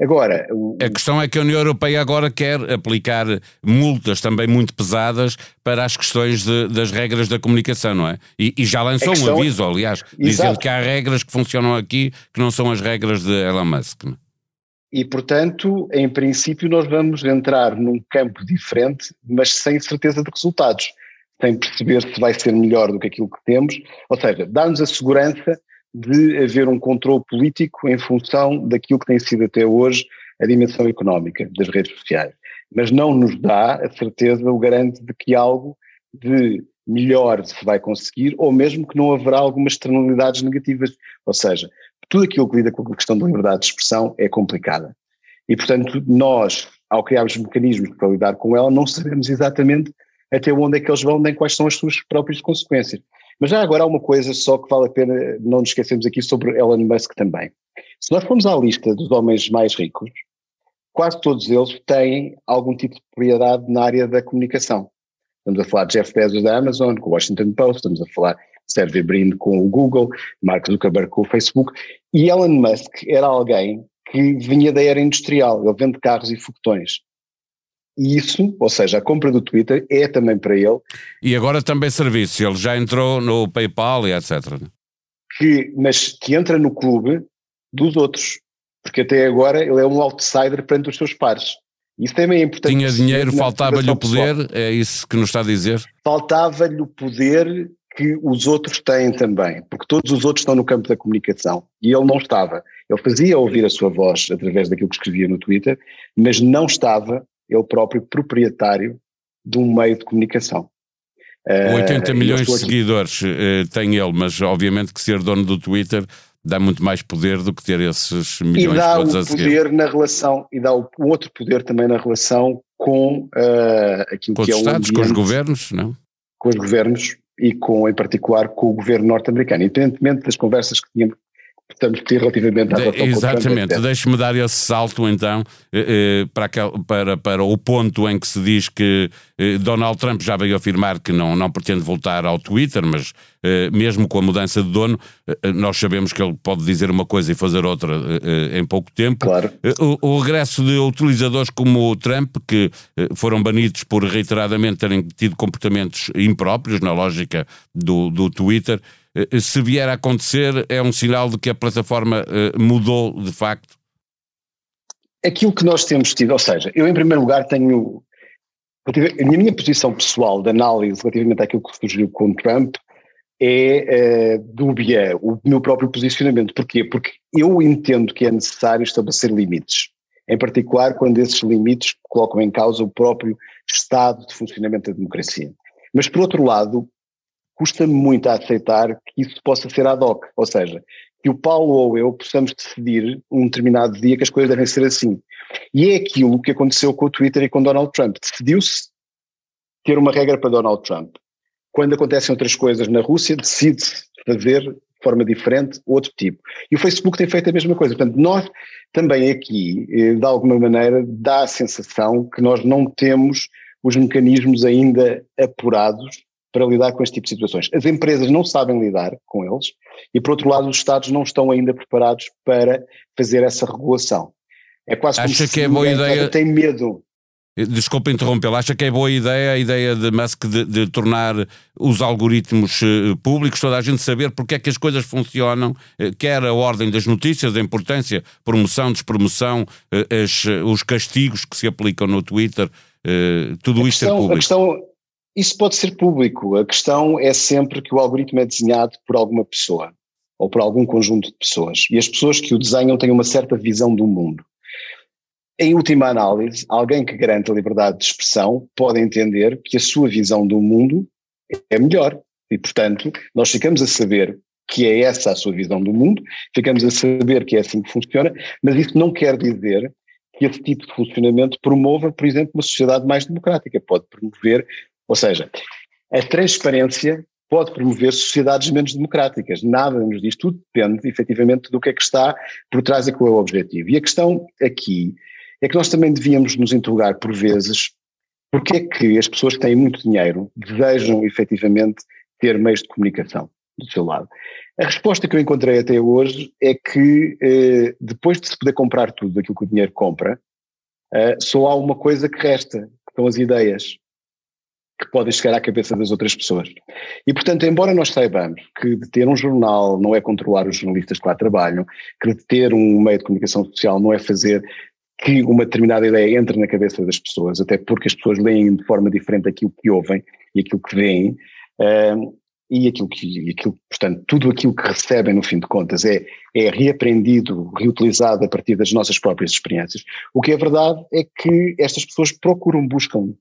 Agora, 0.00 0.46
o... 0.50 0.76
a 0.80 0.88
questão 0.88 1.20
é 1.20 1.28
que 1.28 1.38
a 1.38 1.42
União 1.42 1.58
Europeia 1.58 2.00
agora 2.00 2.30
quer 2.30 2.58
aplicar 2.70 3.26
multas 3.62 4.20
também 4.20 4.46
muito 4.46 4.74
pesadas 4.74 5.36
para 5.62 5.84
as 5.84 5.96
questões 5.96 6.44
de, 6.44 6.68
das 6.68 6.90
regras 6.90 7.28
da 7.28 7.38
comunicação, 7.38 7.94
não 7.94 8.08
é? 8.08 8.18
E, 8.38 8.54
e 8.58 8.64
já 8.64 8.82
lançou 8.82 9.10
questão... 9.12 9.36
um 9.36 9.38
aviso, 9.38 9.64
aliás, 9.64 10.00
Exato. 10.00 10.16
dizendo 10.18 10.58
que 10.58 10.68
há 10.68 10.80
regras 10.80 11.22
que 11.22 11.30
funcionam 11.30 11.76
aqui 11.76 12.10
que 12.32 12.40
não 12.40 12.50
são 12.50 12.70
as 12.70 12.80
regras 12.80 13.22
de 13.22 13.32
Elon 13.32 13.64
Musk. 13.64 14.04
Não? 14.04 14.12
É? 14.12 14.22
E, 14.92 15.04
portanto, 15.06 15.88
em 15.90 16.06
princípio, 16.08 16.68
nós 16.68 16.86
vamos 16.86 17.24
entrar 17.24 17.74
num 17.76 17.98
campo 18.10 18.44
diferente, 18.44 19.14
mas 19.26 19.54
sem 19.54 19.80
certeza 19.80 20.22
de 20.22 20.30
resultados, 20.32 20.92
sem 21.40 21.58
perceber 21.58 22.02
se 22.02 22.20
vai 22.20 22.34
ser 22.34 22.52
melhor 22.52 22.92
do 22.92 22.98
que 22.98 23.06
aquilo 23.06 23.30
que 23.30 23.42
temos, 23.46 23.74
ou 24.10 24.20
seja, 24.20 24.44
dar-nos 24.44 24.82
a 24.82 24.86
segurança 24.86 25.58
de 25.94 26.38
haver 26.38 26.68
um 26.68 26.78
controle 26.78 27.22
político 27.28 27.88
em 27.88 27.98
função 27.98 28.66
daquilo 28.66 28.98
que 28.98 29.06
tem 29.06 29.18
sido 29.18 29.44
até 29.44 29.66
hoje 29.66 30.06
a 30.40 30.46
dimensão 30.46 30.86
económica 30.86 31.48
das 31.56 31.68
redes 31.68 31.96
sociais. 31.98 32.32
Mas 32.74 32.90
não 32.90 33.14
nos 33.14 33.38
dá 33.38 33.76
a 33.76 33.90
certeza, 33.90 34.50
o 34.50 34.58
garante 34.58 35.02
de 35.02 35.12
que 35.12 35.34
algo 35.34 35.76
de 36.12 36.64
melhor 36.86 37.44
se 37.44 37.64
vai 37.64 37.78
conseguir, 37.78 38.34
ou 38.38 38.50
mesmo 38.50 38.86
que 38.86 38.96
não 38.96 39.12
haverá 39.12 39.38
algumas 39.38 39.74
externalidades 39.74 40.42
negativas. 40.42 40.96
Ou 41.26 41.34
seja, 41.34 41.70
tudo 42.08 42.24
aquilo 42.24 42.48
que 42.48 42.56
lida 42.56 42.72
com 42.72 42.82
a 42.92 42.96
questão 42.96 43.16
da 43.16 43.26
liberdade 43.26 43.60
de 43.60 43.66
expressão 43.66 44.14
é 44.18 44.28
complicada. 44.28 44.96
E, 45.48 45.56
portanto, 45.56 46.02
nós, 46.06 46.68
ao 46.88 47.04
criarmos 47.04 47.36
mecanismos 47.36 47.96
para 47.96 48.08
lidar 48.08 48.36
com 48.36 48.56
ela, 48.56 48.70
não 48.70 48.86
sabemos 48.86 49.28
exatamente 49.28 49.92
até 50.32 50.52
onde 50.52 50.78
é 50.78 50.80
que 50.80 50.90
eles 50.90 51.02
vão, 51.02 51.20
nem 51.20 51.34
quais 51.34 51.54
são 51.54 51.66
as 51.66 51.74
suas 51.76 52.00
próprias 52.00 52.40
consequências. 52.40 53.00
Mas 53.40 53.50
já 53.50 53.62
agora 53.62 53.84
há 53.84 53.86
uma 53.86 54.00
coisa 54.00 54.32
só 54.32 54.58
que 54.58 54.68
vale 54.68 54.86
a 54.86 54.90
pena 54.90 55.14
não 55.40 55.60
nos 55.60 55.70
esquecermos 55.70 56.06
aqui 56.06 56.22
sobre 56.22 56.58
Elon 56.58 56.78
Musk 56.78 57.14
também. 57.14 57.50
Se 58.00 58.12
nós 58.12 58.24
formos 58.24 58.46
à 58.46 58.56
lista 58.56 58.94
dos 58.94 59.10
homens 59.10 59.48
mais 59.50 59.74
ricos, 59.74 60.10
quase 60.92 61.20
todos 61.20 61.50
eles 61.50 61.80
têm 61.86 62.36
algum 62.46 62.76
tipo 62.76 62.94
de 62.94 63.00
propriedade 63.10 63.70
na 63.70 63.84
área 63.84 64.06
da 64.06 64.22
comunicação. 64.22 64.90
Estamos 65.38 65.60
a 65.60 65.70
falar 65.70 65.84
de 65.86 65.98
Jeff 65.98 66.12
Bezos 66.12 66.42
da 66.42 66.56
Amazon, 66.56 66.96
com 66.96 67.10
o 67.10 67.12
Washington 67.14 67.52
Post, 67.52 67.76
estamos 67.76 68.00
a 68.00 68.06
falar 68.14 68.34
de 68.34 68.72
Sergey 68.72 69.02
Brin 69.02 69.30
com 69.30 69.58
o 69.58 69.68
Google, 69.68 70.08
Mark 70.42 70.66
Zuckerberg 70.70 71.08
com 71.10 71.22
o 71.22 71.24
Facebook, 71.24 71.72
e 72.12 72.28
Elon 72.30 72.48
Musk 72.48 73.04
era 73.08 73.26
alguém 73.26 73.84
que 74.10 74.34
vinha 74.34 74.72
da 74.72 74.82
era 74.82 75.00
industrial, 75.00 75.64
ele 75.64 75.74
vende 75.76 75.98
carros 75.98 76.30
e 76.30 76.36
foguetões. 76.36 77.00
E 77.96 78.16
isso, 78.16 78.56
ou 78.58 78.70
seja, 78.70 78.98
a 78.98 79.02
compra 79.02 79.30
do 79.30 79.40
Twitter 79.40 79.86
é 79.90 80.08
também 80.08 80.38
para 80.38 80.56
ele. 80.56 80.78
E 81.22 81.36
agora 81.36 81.62
também 81.62 81.90
serviço, 81.90 82.42
ele 82.42 82.56
já 82.56 82.76
entrou 82.76 83.20
no 83.20 83.48
PayPal 83.48 84.08
e 84.08 84.12
etc. 84.12 84.58
Que, 85.38 85.72
mas 85.76 86.08
que 86.08 86.34
entra 86.34 86.58
no 86.58 86.70
clube 86.70 87.22
dos 87.72 87.96
outros, 87.96 88.40
porque 88.82 89.02
até 89.02 89.26
agora 89.26 89.60
ele 89.60 89.80
é 89.80 89.86
um 89.86 90.00
outsider 90.00 90.64
perante 90.64 90.90
os 90.90 90.96
seus 90.96 91.12
pares. 91.14 91.56
Isso 91.98 92.14
também 92.14 92.40
é 92.40 92.44
importante. 92.44 92.74
Tinha 92.74 92.90
dinheiro, 92.90 93.32
faltava-lhe 93.32 93.90
o 93.90 93.96
poder, 93.96 94.36
pessoal. 94.36 94.48
é 94.52 94.70
isso 94.70 95.06
que 95.06 95.16
nos 95.16 95.28
está 95.28 95.40
a 95.40 95.44
dizer? 95.44 95.82
Faltava-lhe 96.02 96.80
o 96.80 96.86
poder 96.86 97.70
que 97.94 98.18
os 98.22 98.46
outros 98.46 98.80
têm 98.80 99.12
também, 99.12 99.62
porque 99.70 99.84
todos 99.86 100.10
os 100.10 100.24
outros 100.24 100.40
estão 100.40 100.54
no 100.54 100.64
campo 100.64 100.88
da 100.88 100.96
comunicação 100.96 101.64
e 101.82 101.94
ele 101.94 102.04
não 102.04 102.16
estava. 102.16 102.64
Ele 102.88 103.02
fazia 103.02 103.38
ouvir 103.38 103.64
a 103.64 103.70
sua 103.70 103.90
voz 103.90 104.28
através 104.30 104.68
daquilo 104.68 104.88
que 104.88 104.96
escrevia 104.96 105.28
no 105.28 105.38
Twitter, 105.38 105.78
mas 106.16 106.40
não 106.40 106.64
estava 106.64 107.26
ele 107.48 107.64
próprio 107.64 108.02
proprietário 108.02 108.98
de 109.44 109.58
um 109.58 109.74
meio 109.74 109.98
de 109.98 110.04
comunicação. 110.04 110.68
80 111.46 112.12
uh, 112.12 112.14
milhões 112.14 112.46
de 112.46 112.58
seguidores 112.58 113.20
uh, 113.22 113.68
tem 113.72 113.96
ele, 113.96 114.12
mas 114.12 114.40
obviamente 114.40 114.94
que 114.94 115.00
ser 115.00 115.18
dono 115.18 115.44
do 115.44 115.58
Twitter 115.58 116.04
dá 116.44 116.58
muito 116.58 116.82
mais 116.82 117.02
poder 117.02 117.38
do 117.38 117.52
que 117.52 117.62
ter 117.62 117.80
esses 117.80 118.40
milhões 118.40 118.74
e 118.74 118.78
dá 118.78 118.96
todos 118.96 119.14
o 119.14 119.18
a 119.18 119.24
seguir. 119.24 119.42
poder 119.44 119.72
na 119.72 119.86
relação 119.86 120.46
e 120.52 120.60
dá 120.60 120.72
o, 120.74 120.88
um 120.98 121.08
outro 121.08 121.30
poder 121.32 121.62
também 121.62 121.86
na 121.86 121.98
relação 121.98 122.62
com 122.76 123.28
uh, 123.36 124.02
aquilo 124.12 124.36
com 124.36 124.44
que 124.44 124.52
é 124.52 124.54
o 124.54 124.58
Estados, 124.58 124.90
ambiente, 124.90 124.92
com 124.92 125.00
os 125.02 125.12
governos, 125.12 125.72
não? 125.72 125.96
Com 126.38 126.48
os 126.48 126.56
governos 126.56 127.16
e 127.38 127.54
com, 127.54 127.88
em 127.88 127.94
particular, 127.94 128.48
com 128.48 128.70
o 128.70 128.72
governo 128.72 129.06
norte-americano, 129.06 129.64
independentemente 129.64 130.22
das 130.22 130.36
conversas 130.36 130.80
que 130.80 130.88
tínhamos, 130.92 131.16
estamos 131.74 132.00
ter 132.02 132.20
relativamente 132.20 132.74
à 132.74 132.76
relação 132.76 133.04
de, 133.04 133.10
Exatamente, 133.10 133.80
deixe-me 133.80 134.16
dar 134.16 134.34
esse 134.36 134.54
salto 134.54 135.08
então 135.08 135.42
eh, 135.72 136.24
eh, 136.24 136.26
para, 136.32 136.48
para, 136.86 137.16
para 137.16 137.42
o 137.42 137.56
ponto 137.56 138.08
em 138.08 138.18
que 138.18 138.26
se 138.26 138.40
diz 138.40 138.68
que 138.68 139.10
eh, 139.38 139.58
Donald 139.58 139.98
Trump 139.98 140.20
já 140.22 140.36
veio 140.36 140.56
afirmar 140.56 141.00
que 141.00 141.12
não, 141.12 141.34
não 141.36 141.50
pretende 141.50 141.80
voltar 141.80 142.24
ao 142.24 142.38
Twitter, 142.38 142.84
mas 142.84 143.12
mesmo 143.72 144.06
com 144.06 144.20
a 144.20 144.22
mudança 144.22 144.62
de 144.62 144.70
dono, 144.70 144.96
nós 145.52 145.76
sabemos 145.76 146.12
que 146.12 146.22
ele 146.22 146.32
pode 146.40 146.64
dizer 146.64 146.92
uma 146.92 147.04
coisa 147.04 147.32
e 147.32 147.34
fazer 147.34 147.64
outra 147.64 147.92
em 148.56 148.64
pouco 148.64 148.88
tempo. 148.92 149.26
Claro. 149.26 149.50
O, 149.80 150.14
o 150.14 150.20
regresso 150.20 150.62
de 150.62 150.78
utilizadores 150.78 151.50
como 151.50 151.90
o 151.90 151.96
Trump, 151.96 152.36
que 152.46 152.70
foram 153.16 153.42
banidos 153.42 153.82
por 153.82 154.04
reiteradamente 154.04 154.76
terem 154.76 155.02
tido 155.02 155.34
comportamentos 155.34 156.08
impróprios 156.14 156.78
na 156.78 156.92
lógica 156.92 157.44
do, 157.74 158.10
do 158.10 158.30
Twitter, 158.30 158.80
se 159.40 159.62
vier 159.62 159.88
a 159.88 159.94
acontecer, 159.94 160.66
é 160.68 160.80
um 160.80 160.92
sinal 160.92 161.28
de 161.28 161.38
que 161.38 161.50
a 161.50 161.54
plataforma 161.54 162.24
eh, 162.28 162.58
mudou 162.58 163.20
de 163.20 163.32
facto? 163.32 163.76
Aquilo 165.24 165.52
que 165.52 165.64
nós 165.64 165.84
temos 165.84 166.14
tido, 166.14 166.32
ou 166.32 166.38
seja, 166.38 166.72
eu 166.74 166.86
em 166.88 166.94
primeiro 166.94 167.20
lugar 167.20 167.46
tenho. 167.46 168.02
A 168.86 169.24
minha 169.24 169.54
posição 169.54 169.94
pessoal 169.94 170.42
de 170.42 170.50
análise 170.50 171.00
relativamente 171.02 171.42
àquilo 171.42 171.62
que 171.62 171.76
surgiu 171.76 172.08
com 172.08 172.34
Trump 172.34 172.74
é 173.40 174.36
uh, 174.36 174.54
dúbia 174.54 175.16
o 175.22 175.38
meu 175.44 175.60
próprio 175.60 175.88
posicionamento. 175.88 176.52
Porquê? 176.52 176.82
Porque 176.82 177.12
eu 177.32 177.62
entendo 177.62 178.12
que 178.12 178.26
é 178.26 178.30
necessário 178.30 178.82
estabelecer 178.82 179.30
limites. 179.30 179.90
em 180.28 180.36
particular 180.36 180.94
quando 180.94 181.18
esses 181.18 181.40
limites 181.42 181.94
colocam 182.08 182.40
em 182.40 182.50
causa 182.50 182.82
o 182.82 182.90
próprio 182.90 183.36
estado 183.72 184.26
de 184.26 184.34
funcionamento 184.34 184.90
da 184.90 184.96
democracia. 184.96 185.52
Mas, 185.94 186.08
por 186.08 186.22
outro 186.22 186.42
lado, 186.42 186.88
custa-me 187.54 187.92
muito 187.92 188.28
a 188.28 188.34
aceitar 188.34 188.96
que 189.06 189.22
isso 189.22 189.40
possa 189.44 189.68
ser 189.68 189.86
ad 189.86 190.04
hoc, 190.04 190.24
ou 190.36 190.46
seja, 190.46 190.82
que 191.22 191.30
o 191.30 191.34
Paulo 191.34 191.72
ou 191.72 191.98
eu 191.98 192.12
possamos 192.12 192.52
decidir 192.52 193.22
um 193.30 193.44
determinado 193.44 194.00
dia 194.00 194.16
que 194.16 194.24
as 194.24 194.30
coisas 194.30 194.50
devem 194.50 194.66
ser 194.66 194.84
assim. 194.84 195.20
E 195.72 195.90
é 195.90 195.96
aquilo 195.96 196.40
que 196.40 196.50
aconteceu 196.50 196.92
com 196.92 197.06
o 197.06 197.10
Twitter 197.10 197.42
e 197.42 197.48
com 197.48 197.62
Donald 197.62 197.92
Trump. 197.92 198.16
Decidiu-se 198.20 198.90
ter 199.84 199.98
uma 199.98 200.10
regra 200.10 200.38
para 200.38 200.50
Donald 200.50 200.82
Trump. 200.82 201.14
Quando 201.70 201.94
acontecem 201.94 202.32
outras 202.32 202.54
coisas 202.56 202.88
na 202.88 203.00
Rússia, 203.00 203.36
decide-se 203.36 204.04
fazer 204.26 204.60
de 204.62 204.80
forma 205.02 205.24
diferente 205.24 205.80
outro 205.86 206.12
tipo. 206.16 206.40
E 206.70 206.76
o 206.76 206.78
Facebook 206.78 207.16
tem 207.16 207.28
feito 207.28 207.50
a 207.50 207.52
mesma 207.52 207.74
coisa. 207.74 207.96
Portanto, 207.96 208.16
nós 208.16 208.48
também 208.92 209.30
aqui, 209.30 209.86
eh, 209.90 210.14
de 210.14 210.24
alguma 210.24 210.58
maneira, 210.58 211.04
dá 211.06 211.42
a 211.42 211.46
sensação 211.46 212.28
que 212.28 212.40
nós 212.40 212.64
não 212.64 212.86
temos 212.86 213.48
os 213.82 213.96
mecanismos 213.96 214.64
ainda 214.64 215.24
apurados 215.38 216.24
para 216.52 216.66
lidar 216.66 216.92
com 216.92 217.02
este 217.02 217.14
tipo 217.14 217.24
de 217.24 217.30
situações. 217.30 217.68
As 217.74 217.84
empresas 217.86 218.30
não 218.30 218.44
sabem 218.44 218.78
lidar 218.78 219.16
com 219.26 219.44
eles 219.44 219.72
e, 220.14 220.20
por 220.20 220.32
outro 220.32 220.48
lado, 220.48 220.68
os 220.68 220.76
Estados 220.76 221.10
não 221.10 221.22
estão 221.22 221.50
ainda 221.50 221.72
preparados 221.72 222.30
para 222.44 222.84
fazer 223.16 223.42
essa 223.42 223.66
regulação. 223.66 224.32
É 224.86 224.94
quase 224.94 225.20
Acha 225.20 225.44
como 225.44 225.50
que 225.50 225.60
é 225.60 225.68
boa 225.68 225.88
ideia. 225.88 226.28
Tem 226.28 226.44
medo. 226.44 227.02
Desculpa 227.54 228.10
interrompê-lo, 228.10 228.56
acha 228.56 228.74
que 228.74 228.86
é 228.86 228.90
boa 228.90 229.10
ideia 229.10 229.52
a 229.52 229.58
ideia 229.58 229.94
de 229.94 230.10
Musk 230.10 230.46
de, 230.46 230.64
de, 230.64 230.86
tornar 230.86 231.34
os 231.78 232.00
algoritmos 232.00 232.80
uh, 232.80 233.14
públicos, 233.22 233.60
toda 233.60 233.76
a 233.76 233.82
gente 233.82 234.00
saber 234.00 234.30
porque 234.30 234.54
é 234.54 234.58
que 234.58 234.70
as 234.70 234.78
coisas 234.78 235.04
funcionam, 235.04 235.72
uh, 235.72 236.16
quer 236.16 236.42
a 236.42 236.54
ordem 236.54 236.90
das 236.90 237.06
notícias, 237.06 237.54
a 237.54 237.60
importância, 237.60 238.24
promoção, 238.42 238.90
despromoção, 238.90 239.66
as, 239.90 240.46
os 240.64 240.82
castigos 240.82 241.44
que 241.44 241.54
se 241.54 241.66
aplicam 241.66 242.06
no 242.06 242.22
Twitter, 242.22 242.70
tudo 243.62 243.84
a 243.84 243.88
isto 243.88 244.00
questão, 244.00 244.16
é 244.16 244.18
público? 244.18 244.32
A 244.32 244.36
questão, 244.36 244.91
isso 245.34 245.56
pode 245.56 245.76
ser 245.76 245.96
público, 245.96 246.56
a 246.56 246.66
questão 246.66 247.18
é 247.18 247.32
sempre 247.32 247.80
que 247.80 247.94
o 247.94 247.98
algoritmo 247.98 248.40
é 248.40 248.46
desenhado 248.46 248.98
por 249.06 249.16
alguma 249.16 249.44
pessoa 249.44 249.92
ou 250.38 250.50
por 250.50 250.60
algum 250.60 250.84
conjunto 250.84 251.28
de 251.28 251.36
pessoas 251.38 251.86
e 251.90 251.96
as 251.96 252.08
pessoas 252.08 252.40
que 252.40 252.54
o 252.54 252.58
desenham 252.58 252.98
têm 252.98 253.10
uma 253.10 253.24
certa 253.24 253.56
visão 253.56 253.94
do 253.94 254.06
mundo. 254.06 254.44
Em 255.58 255.74
última 255.74 256.08
análise, 256.08 256.66
alguém 256.68 257.04
que 257.04 257.16
garante 257.16 257.50
a 257.50 257.54
liberdade 257.54 257.98
de 257.98 258.04
expressão 258.04 258.66
pode 258.74 259.00
entender 259.00 259.60
que 259.64 259.76
a 259.76 259.80
sua 259.80 260.08
visão 260.08 260.46
do 260.46 260.60
mundo 260.60 261.06
é 261.70 261.78
melhor. 261.78 262.18
E, 262.50 262.58
portanto, 262.58 263.12
nós 263.34 263.50
ficamos 263.50 263.80
a 263.80 263.86
saber 263.86 264.38
que 264.68 264.86
é 264.86 265.00
essa 265.00 265.30
a 265.30 265.36
sua 265.36 265.52
visão 265.52 265.82
do 265.82 265.92
mundo, 265.92 266.22
ficamos 266.54 266.82
a 266.84 266.90
saber 266.90 267.44
que 267.44 267.56
é 267.56 267.60
assim 267.60 267.82
que 267.82 267.92
funciona, 267.92 268.32
mas 268.62 268.74
isso 268.76 268.98
não 268.98 269.12
quer 269.12 269.36
dizer 269.36 269.92
que 270.36 270.46
esse 270.46 270.62
tipo 270.62 270.86
de 270.86 270.94
funcionamento 270.94 271.58
promova, 271.62 272.10
por 272.10 272.26
exemplo, 272.26 272.52
uma 272.54 272.62
sociedade 272.62 273.06
mais 273.06 273.26
democrática. 273.26 273.80
Pode 273.80 274.06
promover, 274.08 274.66
ou 275.12 275.16
seja, 275.16 275.50
a 276.10 276.22
transparência 276.22 277.22
pode 277.50 277.70
promover 277.74 278.14
sociedades 278.14 278.70
menos 278.70 278.94
democráticas. 278.94 279.62
Nada 279.62 279.98
nos 279.98 280.22
diz, 280.22 280.34
tudo 280.34 280.58
depende 280.74 281.06
efetivamente 281.06 281.70
do 281.70 281.78
que 281.78 281.90
é 281.90 281.92
que 281.92 282.00
está 282.00 282.34
por 282.70 282.80
trás 282.80 283.06
e 283.06 283.12
qual 283.12 283.28
é 283.28 283.32
o 283.34 283.36
objetivo. 283.36 283.90
E 283.90 283.96
a 283.98 284.00
questão 284.00 284.46
aqui 284.62 285.14
é 285.60 285.68
que 285.68 285.74
nós 285.74 285.90
também 285.90 286.14
devíamos 286.14 286.56
nos 286.56 286.72
interrogar 286.72 287.18
por 287.18 287.34
vezes 287.34 287.90
porque 288.50 288.76
é 288.78 288.80
que 288.86 289.18
as 289.18 289.28
pessoas 289.28 289.52
que 289.52 289.60
têm 289.60 289.76
muito 289.76 290.00
dinheiro 290.00 290.50
desejam 290.56 291.26
efetivamente 291.26 292.02
ter 292.40 292.58
meios 292.58 292.80
de 292.80 292.88
comunicação 292.88 293.50
do 293.78 293.84
seu 293.90 294.02
lado. 294.02 294.26
A 294.80 294.86
resposta 294.86 295.28
que 295.28 295.36
eu 295.36 295.40
encontrei 295.40 295.78
até 295.78 296.00
hoje 296.00 296.54
é 296.58 296.72
que 296.72 297.36
eh, 297.42 297.94
depois 298.00 298.40
de 298.40 298.48
se 298.48 298.58
poder 298.58 298.72
comprar 298.72 299.12
tudo 299.12 299.38
aquilo 299.38 299.54
que 299.54 299.64
o 299.64 299.68
dinheiro 299.68 299.92
compra, 299.92 300.40
eh, 301.12 301.36
só 301.38 301.66
há 301.66 301.74
uma 301.74 301.96
coisa 301.96 302.30
que 302.30 302.38
resta, 302.38 302.80
que 302.80 303.14
são 303.14 303.26
as 303.26 303.36
ideias 303.36 303.98
que 305.02 305.10
podem 305.10 305.32
chegar 305.32 305.56
à 305.56 305.60
cabeça 305.60 305.96
das 305.96 306.10
outras 306.10 306.34
pessoas. 306.34 306.68
E, 307.26 307.34
portanto, 307.34 307.66
embora 307.66 307.92
nós 307.92 308.10
saibamos 308.10 308.60
que 308.80 308.96
de 308.96 309.10
ter 309.10 309.28
um 309.28 309.36
jornal 309.36 310.00
não 310.00 310.14
é 310.14 310.20
controlar 310.20 310.68
os 310.68 310.76
jornalistas 310.76 311.18
que 311.18 311.26
lá 311.26 311.34
trabalham, 311.34 311.84
que 312.20 312.34
de 312.34 312.46
ter 312.46 312.72
um 312.72 313.00
meio 313.00 313.18
de 313.18 313.24
comunicação 313.24 313.64
social 313.64 313.98
não 313.98 314.12
é 314.12 314.18
fazer 314.18 314.62
que 315.18 315.42
uma 315.42 315.64
determinada 315.64 316.06
ideia 316.06 316.38
entre 316.38 316.58
na 316.58 316.66
cabeça 316.66 317.04
das 317.04 317.18
pessoas, 317.18 317.60
até 317.60 317.78
porque 317.78 318.08
as 318.08 318.14
pessoas 318.14 318.38
leem 318.38 318.76
de 318.76 318.84
forma 318.84 319.10
diferente 319.10 319.48
aquilo 319.48 319.72
que 319.80 319.90
ouvem 319.90 320.22
e 320.54 320.60
aquilo 320.60 320.80
que 320.82 320.96
veem, 320.96 321.36
uh, 321.80 322.38
e 322.68 322.88
aquilo 322.88 323.08
que, 323.08 323.50
aquilo, 323.50 323.78
portanto, 323.88 324.24
tudo 324.26 324.50
aquilo 324.50 324.74
que 324.74 324.88
recebem 324.88 325.34
no 325.34 325.42
fim 325.42 325.60
de 325.60 325.66
contas 325.66 326.04
é, 326.06 326.24
é 326.54 326.70
reaprendido, 326.70 327.70
reutilizado 327.76 328.44
a 328.44 328.48
partir 328.48 328.76
das 328.76 328.92
nossas 328.92 329.18
próprias 329.18 329.50
experiências. 329.50 330.02
O 330.32 330.40
que 330.40 330.52
é 330.52 330.56
verdade 330.56 331.04
é 331.12 331.22
que 331.22 331.76
estas 331.78 332.06
pessoas 332.06 332.32
procuram, 332.32 332.88
buscam, 332.88 333.34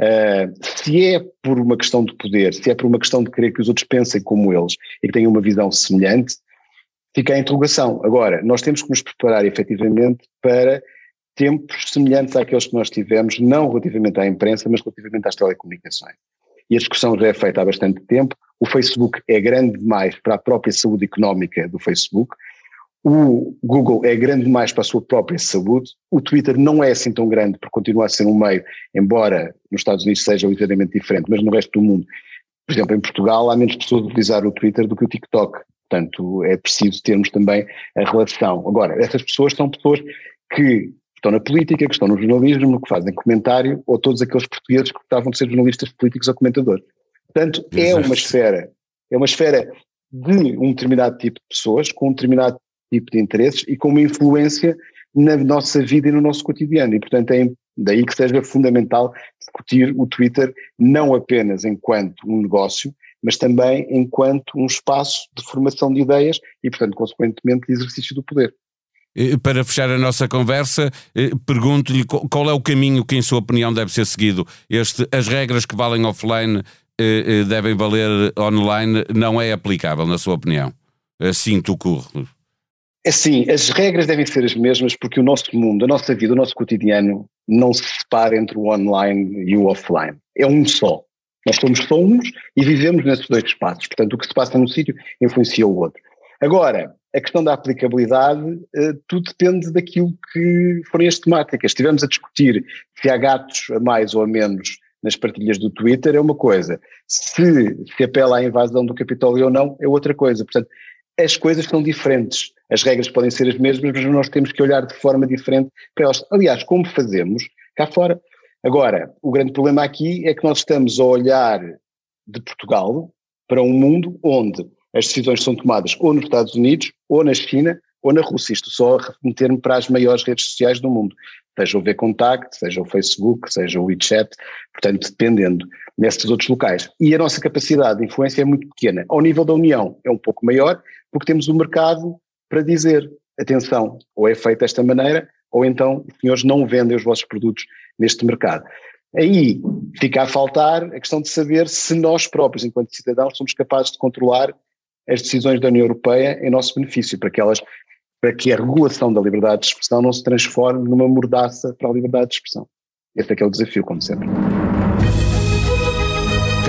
uh, 0.00 0.52
se 0.62 1.14
é 1.14 1.20
por 1.42 1.58
uma 1.58 1.76
questão 1.76 2.04
de 2.04 2.14
poder, 2.16 2.54
se 2.54 2.70
é 2.70 2.74
por 2.74 2.86
uma 2.86 2.98
questão 2.98 3.22
de 3.22 3.30
querer 3.30 3.52
que 3.52 3.60
os 3.60 3.68
outros 3.68 3.86
pensem 3.86 4.22
como 4.22 4.52
eles 4.52 4.76
e 5.02 5.06
que 5.06 5.12
tenham 5.12 5.30
uma 5.30 5.40
visão 5.40 5.70
semelhante, 5.70 6.36
fica 7.14 7.34
a 7.34 7.38
interrogação. 7.38 8.00
Agora, 8.04 8.42
nós 8.42 8.62
temos 8.62 8.82
que 8.82 8.90
nos 8.90 9.02
preparar 9.02 9.44
efetivamente 9.44 10.28
para 10.40 10.82
tempos 11.34 11.90
semelhantes 11.90 12.36
àqueles 12.36 12.66
que 12.66 12.74
nós 12.74 12.90
tivemos, 12.90 13.38
não 13.38 13.68
relativamente 13.68 14.20
à 14.20 14.26
imprensa, 14.26 14.68
mas 14.68 14.80
relativamente 14.80 15.28
às 15.28 15.36
telecomunicações. 15.36 16.16
E 16.68 16.76
a 16.76 16.78
discussão 16.78 17.18
já 17.18 17.28
é 17.28 17.34
feita 17.34 17.60
há 17.60 17.64
bastante 17.64 18.00
tempo. 18.02 18.36
O 18.60 18.66
Facebook 18.66 19.20
é 19.26 19.40
grande 19.40 19.78
demais 19.78 20.14
para 20.22 20.34
a 20.34 20.38
própria 20.38 20.72
saúde 20.72 21.04
económica 21.04 21.66
do 21.66 21.78
Facebook. 21.78 22.36
O 23.02 23.56
Google 23.62 24.04
é 24.04 24.14
grande 24.14 24.44
demais 24.44 24.72
para 24.72 24.82
a 24.82 24.84
sua 24.84 25.00
própria 25.00 25.38
saúde. 25.38 25.92
O 26.10 26.20
Twitter 26.20 26.58
não 26.58 26.84
é 26.84 26.90
assim 26.90 27.12
tão 27.12 27.28
grande 27.28 27.58
porque 27.58 27.70
continua 27.70 28.06
a 28.06 28.08
ser 28.08 28.26
um 28.26 28.34
meio, 28.34 28.62
embora 28.94 29.54
nos 29.70 29.80
Estados 29.80 30.04
Unidos 30.04 30.22
seja 30.22 30.46
ligeiramente 30.46 30.98
diferente, 30.98 31.30
mas 31.30 31.42
no 31.42 31.50
resto 31.50 31.70
do 31.78 31.82
mundo, 31.82 32.06
por 32.66 32.74
exemplo, 32.74 32.94
em 32.94 33.00
Portugal 33.00 33.50
há 33.50 33.56
menos 33.56 33.76
pessoas 33.76 34.02
a 34.02 34.06
utilizar 34.06 34.46
o 34.46 34.52
Twitter 34.52 34.86
do 34.86 34.94
que 34.94 35.04
o 35.04 35.08
TikTok. 35.08 35.60
Portanto, 35.88 36.44
é 36.44 36.56
preciso 36.56 37.02
termos 37.02 37.30
também 37.30 37.66
a 37.96 38.08
relação. 38.08 38.68
Agora, 38.68 39.02
essas 39.02 39.22
pessoas 39.22 39.54
são 39.54 39.68
pessoas 39.68 40.00
que 40.54 40.92
estão 41.16 41.32
na 41.32 41.40
política, 41.40 41.86
que 41.86 41.92
estão 41.92 42.06
no 42.06 42.16
jornalismo, 42.16 42.80
que 42.80 42.88
fazem 42.88 43.12
comentário, 43.14 43.82
ou 43.86 43.98
todos 43.98 44.22
aqueles 44.22 44.46
portugueses 44.46 44.92
que 44.92 44.98
gostavam 44.98 45.30
de 45.30 45.38
ser 45.38 45.48
jornalistas 45.48 45.90
políticos 45.92 46.28
ou 46.28 46.34
comentadores. 46.34 46.84
Portanto, 47.32 47.64
é 47.72 47.94
uma 47.94 48.14
esfera, 48.14 48.70
é 49.10 49.16
uma 49.16 49.26
esfera 49.26 49.70
de 50.12 50.56
um 50.56 50.72
determinado 50.72 51.18
tipo 51.18 51.40
de 51.40 51.46
pessoas, 51.48 51.90
com 51.92 52.08
um 52.08 52.12
determinado 52.12 52.58
tipo 52.92 53.10
de 53.10 53.18
interesses 53.18 53.64
e 53.68 53.76
com 53.76 53.88
uma 53.88 54.00
influência 54.00 54.76
na 55.14 55.36
nossa 55.36 55.84
vida 55.84 56.08
e 56.08 56.12
no 56.12 56.20
nosso 56.20 56.44
cotidiano. 56.44 56.94
E, 56.94 57.00
portanto, 57.00 57.30
é 57.32 57.50
daí 57.76 58.04
que 58.04 58.14
seja 58.14 58.42
fundamental 58.42 59.12
discutir 59.38 59.94
o 59.96 60.06
Twitter 60.06 60.52
não 60.78 61.14
apenas 61.14 61.64
enquanto 61.64 62.22
um 62.26 62.42
negócio, 62.42 62.94
mas 63.22 63.36
também 63.36 63.86
enquanto 63.90 64.52
um 64.56 64.66
espaço 64.66 65.28
de 65.36 65.44
formação 65.44 65.92
de 65.92 66.00
ideias 66.00 66.38
e, 66.62 66.70
portanto, 66.70 66.94
consequentemente, 66.94 67.66
de 67.66 67.72
exercício 67.72 68.14
do 68.14 68.22
poder. 68.22 68.54
Para 69.42 69.64
fechar 69.64 69.90
a 69.90 69.98
nossa 69.98 70.28
conversa, 70.28 70.90
pergunto-lhe 71.44 72.04
qual 72.04 72.48
é 72.48 72.52
o 72.52 72.60
caminho 72.60 73.04
que, 73.04 73.16
em 73.16 73.22
sua 73.22 73.40
opinião, 73.40 73.74
deve 73.74 73.92
ser 73.92 74.06
seguido. 74.06 74.46
Este, 74.68 75.06
as 75.10 75.26
regras 75.26 75.66
que 75.66 75.74
valem 75.74 76.04
offline 76.04 76.62
devem 77.48 77.74
valer 77.74 78.32
online, 78.38 79.04
não 79.14 79.40
é 79.40 79.52
aplicável, 79.52 80.06
na 80.06 80.16
sua 80.16 80.34
opinião? 80.34 80.72
Assim, 81.20 81.60
tu 81.60 81.76
curro. 81.76 82.28
É 83.04 83.10
sim, 83.10 83.50
as 83.50 83.70
regras 83.70 84.06
devem 84.06 84.26
ser 84.26 84.44
as 84.44 84.54
mesmas 84.54 84.94
porque 84.94 85.20
o 85.20 85.22
nosso 85.22 85.56
mundo, 85.56 85.84
a 85.84 85.88
nossa 85.88 86.14
vida, 86.14 86.34
o 86.34 86.36
nosso 86.36 86.54
cotidiano 86.54 87.26
não 87.48 87.72
se 87.72 87.82
separa 87.82 88.36
entre 88.36 88.58
o 88.58 88.68
online 88.68 89.44
e 89.50 89.56
o 89.56 89.66
offline. 89.66 90.18
É 90.36 90.46
um 90.46 90.66
só. 90.66 91.02
Nós 91.46 91.56
somos 91.56 91.78
só 91.80 91.98
uns 91.98 92.30
e 92.54 92.62
vivemos 92.62 93.04
nesses 93.04 93.26
dois 93.26 93.44
espaços. 93.44 93.86
Portanto, 93.86 94.12
o 94.12 94.18
que 94.18 94.26
se 94.26 94.34
passa 94.34 94.58
num 94.58 94.68
sítio 94.68 94.94
influencia 95.20 95.66
o 95.66 95.76
outro. 95.78 96.02
Agora, 96.42 96.94
a 97.14 97.20
questão 97.20 97.42
da 97.42 97.54
aplicabilidade, 97.54 98.42
uh, 98.42 98.94
tudo 99.08 99.24
depende 99.30 99.72
daquilo 99.72 100.12
que 100.32 100.82
forem 100.90 101.08
as 101.08 101.18
temáticas. 101.18 101.70
Estivemos 101.70 102.04
a 102.04 102.06
discutir 102.06 102.64
se 103.00 103.08
há 103.08 103.16
gatos 103.16 103.66
a 103.70 103.80
mais 103.80 104.14
ou 104.14 104.22
a 104.22 104.26
menos 104.26 104.78
nas 105.02 105.16
partilhas 105.16 105.58
do 105.58 105.70
Twitter, 105.70 106.14
é 106.14 106.20
uma 106.20 106.34
coisa. 106.34 106.78
Se 107.08 107.74
se 107.96 108.04
apela 108.04 108.36
à 108.36 108.44
invasão 108.44 108.84
do 108.84 108.94
Capitólio 108.94 109.46
ou 109.46 109.50
não, 109.50 109.76
é 109.80 109.88
outra 109.88 110.14
coisa. 110.14 110.44
Portanto, 110.44 110.68
as 111.18 111.36
coisas 111.36 111.66
são 111.66 111.82
diferentes. 111.82 112.52
As 112.70 112.82
regras 112.82 113.08
podem 113.08 113.30
ser 113.30 113.48
as 113.48 113.58
mesmas, 113.58 113.92
mas 113.92 114.04
nós 114.06 114.28
temos 114.28 114.52
que 114.52 114.62
olhar 114.62 114.86
de 114.86 114.94
forma 114.94 115.26
diferente 115.26 115.70
para 115.94 116.04
elas. 116.04 116.24
Aliás, 116.30 116.62
como 116.64 116.86
fazemos 116.86 117.48
cá 117.76 117.86
fora. 117.86 118.20
Agora, 118.64 119.12
o 119.22 119.30
grande 119.30 119.52
problema 119.52 119.82
aqui 119.82 120.26
é 120.28 120.34
que 120.34 120.44
nós 120.44 120.58
estamos 120.58 121.00
a 121.00 121.04
olhar 121.04 121.60
de 122.26 122.40
Portugal 122.42 123.10
para 123.48 123.62
um 123.62 123.72
mundo 123.72 124.18
onde 124.22 124.62
as 124.94 125.06
decisões 125.06 125.42
são 125.42 125.54
tomadas 125.54 125.96
ou 125.98 126.12
nos 126.12 126.24
Estados 126.24 126.54
Unidos, 126.54 126.92
ou 127.08 127.24
na 127.24 127.34
China, 127.34 127.80
ou 128.02 128.12
na 128.12 128.20
Rússia. 128.22 128.52
Isto 128.52 128.70
só 128.70 128.98
remeter-me 129.22 129.58
para 129.58 129.76
as 129.76 129.88
maiores 129.88 130.22
redes 130.22 130.46
sociais 130.46 130.80
do 130.80 130.90
mundo. 130.90 131.14
Seja 131.58 131.78
o 131.78 131.82
VKontakte, 131.82 132.56
seja 132.56 132.80
o 132.80 132.84
Facebook, 132.84 133.52
seja 133.52 133.80
o 133.80 133.84
WeChat, 133.84 134.30
portanto, 134.72 135.10
dependendo 135.10 135.66
nesses 135.98 136.30
outros 136.30 136.48
locais. 136.48 136.88
E 136.98 137.14
a 137.14 137.18
nossa 137.18 137.40
capacidade 137.40 137.98
de 137.98 138.06
influência 138.06 138.42
é 138.42 138.44
muito 138.44 138.68
pequena. 138.68 139.04
Ao 139.08 139.20
nível 139.20 139.44
da 139.44 139.52
União 139.52 139.98
é 140.04 140.10
um 140.10 140.16
pouco 140.16 140.46
maior, 140.46 140.82
porque 141.12 141.26
temos 141.26 141.48
o 141.48 141.52
um 141.52 141.56
mercado 141.56 142.16
para 142.48 142.62
dizer, 142.62 143.10
atenção, 143.38 143.98
ou 144.16 144.28
é 144.28 144.34
feito 144.34 144.60
desta 144.60 144.82
maneira, 144.82 145.28
ou 145.50 145.64
então 145.64 146.04
os 146.08 146.18
senhores 146.20 146.44
não 146.44 146.66
vendem 146.66 146.96
os 146.96 147.04
vossos 147.04 147.24
produtos 147.24 147.64
neste 147.98 148.24
mercado. 148.24 148.64
Aí 149.14 149.60
fica 149.98 150.22
a 150.22 150.26
faltar 150.26 150.84
a 150.84 151.00
questão 151.00 151.20
de 151.20 151.28
saber 151.28 151.68
se 151.68 151.94
nós 151.94 152.26
próprios, 152.26 152.64
enquanto 152.64 152.94
cidadãos, 152.94 153.36
somos 153.36 153.52
capazes 153.52 153.92
de 153.92 153.98
controlar 153.98 154.54
as 155.10 155.22
decisões 155.22 155.60
da 155.60 155.68
União 155.68 155.84
Europeia 155.84 156.38
em 156.40 156.50
nosso 156.50 156.74
benefício, 156.74 157.18
para 157.18 157.30
que 157.30 157.40
elas 157.40 157.60
para 158.20 158.34
que 158.34 158.52
a 158.52 158.56
regulação 158.56 159.10
da 159.12 159.20
liberdade 159.20 159.62
de 159.62 159.68
expressão 159.68 160.02
não 160.02 160.12
se 160.12 160.22
transforme 160.22 160.86
numa 160.86 161.08
mordaça 161.08 161.74
para 161.78 161.88
a 161.88 161.92
liberdade 161.92 162.28
de 162.28 162.34
expressão. 162.34 162.68
Esse 163.16 163.32
é 163.32 163.36
é 163.42 163.46
o 163.46 163.50
desafio, 163.50 163.82
como 163.82 164.00
sempre. 164.02 164.28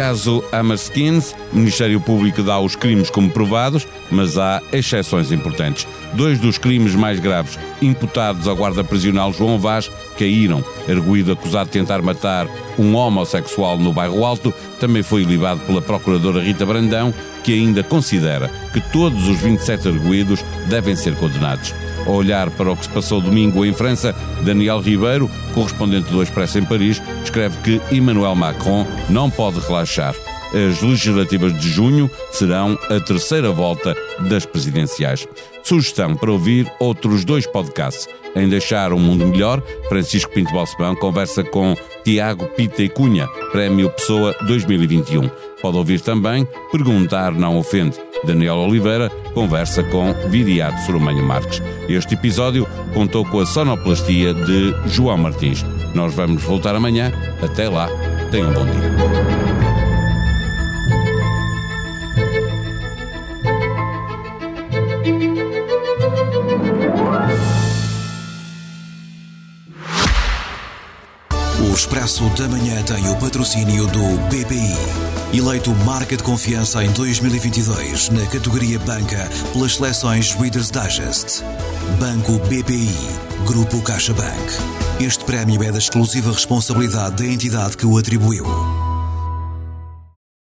Caso 0.01 0.43
Hammerskins, 0.51 1.35
o 1.53 1.57
Ministério 1.57 2.01
Público 2.01 2.41
dá 2.41 2.59
os 2.59 2.75
crimes 2.75 3.11
como 3.11 3.29
provados, 3.29 3.87
mas 4.09 4.35
há 4.35 4.59
exceções 4.73 5.31
importantes. 5.31 5.87
Dois 6.13 6.39
dos 6.39 6.57
crimes 6.57 6.95
mais 6.95 7.19
graves 7.19 7.59
imputados 7.79 8.47
ao 8.47 8.55
guarda 8.55 8.83
prisional 8.83 9.31
João 9.31 9.59
Vaz 9.59 9.91
caíram. 10.17 10.65
Arguído 10.89 11.31
acusado 11.31 11.67
de 11.67 11.73
tentar 11.73 12.01
matar 12.01 12.47
um 12.79 12.95
homossexual 12.95 13.77
no 13.77 13.93
bairro 13.93 14.25
Alto, 14.25 14.51
também 14.79 15.03
foi 15.03 15.21
libado 15.21 15.59
pela 15.67 15.83
procuradora 15.83 16.41
Rita 16.41 16.65
Brandão, 16.65 17.13
que 17.43 17.53
ainda 17.53 17.83
considera 17.83 18.49
que 18.73 18.81
todos 18.81 19.27
os 19.27 19.39
27 19.39 19.87
arguídos 19.87 20.43
devem 20.67 20.95
ser 20.95 21.15
condenados. 21.15 21.75
A 22.05 22.09
olhar 22.09 22.49
para 22.51 22.71
o 22.71 22.75
que 22.75 22.85
se 22.85 22.89
passou 22.89 23.21
domingo 23.21 23.65
em 23.65 23.73
França, 23.73 24.15
Daniel 24.43 24.79
Ribeiro, 24.79 25.29
correspondente 25.53 26.11
do 26.11 26.21
Expresso 26.21 26.59
em 26.59 26.65
Paris, 26.65 27.01
escreve 27.23 27.57
que 27.57 27.95
Emmanuel 27.95 28.35
Macron 28.35 28.85
não 29.09 29.29
pode 29.29 29.59
relaxar. 29.59 30.15
As 30.53 30.81
legislativas 30.81 31.57
de 31.57 31.69
junho 31.69 32.11
serão 32.31 32.77
a 32.89 32.99
terceira 32.99 33.51
volta 33.51 33.95
das 34.29 34.45
presidenciais. 34.45 35.25
Sugestão 35.63 36.15
para 36.15 36.31
ouvir 36.31 36.69
outros 36.79 37.23
dois 37.23 37.47
podcasts. 37.47 38.07
Em 38.35 38.49
Deixar 38.49 38.91
o 38.91 38.99
Mundo 38.99 39.25
Melhor, 39.27 39.61
Francisco 39.87 40.31
Pinto 40.31 40.53
Balsemão 40.53 40.95
conversa 40.95 41.43
com 41.43 41.75
Tiago 42.03 42.47
Pita 42.47 42.83
e 42.83 42.89
Cunha, 42.89 43.27
Prémio 43.51 43.89
Pessoa 43.91 44.35
2021. 44.45 45.29
Pode 45.61 45.77
ouvir 45.77 46.01
também 46.01 46.45
Perguntar 46.71 47.31
Não 47.31 47.57
Ofende. 47.57 48.10
Daniel 48.23 48.57
Oliveira 48.57 49.09
conversa 49.33 49.83
com 49.83 50.13
Viriato 50.29 50.79
Soromanho 50.85 51.23
Marques. 51.23 51.61
Este 51.89 52.13
episódio 52.13 52.67
contou 52.93 53.25
com 53.25 53.39
a 53.39 53.45
sonoplastia 53.45 54.33
de 54.33 54.75
João 54.87 55.17
Martins. 55.17 55.63
Nós 55.93 56.13
vamos 56.13 56.43
voltar 56.43 56.75
amanhã. 56.75 57.11
Até 57.41 57.67
lá. 57.67 57.87
Tenham 58.29 58.51
um 58.51 58.53
bom 58.53 58.65
dia. 58.65 58.91
O 71.59 71.73
Expresso 71.73 72.29
da 72.37 72.47
Manhã 72.47 72.83
tem 72.83 73.09
o 73.09 73.15
patrocínio 73.17 73.87
do 73.87 74.17
BPI 74.27 74.90
eleito 75.33 75.71
marca 75.85 76.17
de 76.17 76.23
confiança 76.23 76.83
em 76.83 76.91
2022 76.91 78.09
na 78.09 78.25
categoria 78.25 78.77
Banca 78.79 79.29
pelas 79.53 79.75
seleções 79.75 80.33
Reader's 80.33 80.69
Digest. 80.69 81.43
Banco 81.99 82.37
BPI, 82.47 82.93
Grupo 83.45 83.81
CaixaBank. 83.81 84.53
Este 84.99 85.23
prémio 85.23 85.63
é 85.63 85.71
da 85.71 85.77
exclusiva 85.77 86.31
responsabilidade 86.31 87.23
da 87.23 87.25
entidade 87.25 87.77
que 87.77 87.85
o 87.85 87.97
atribuiu. 87.97 88.80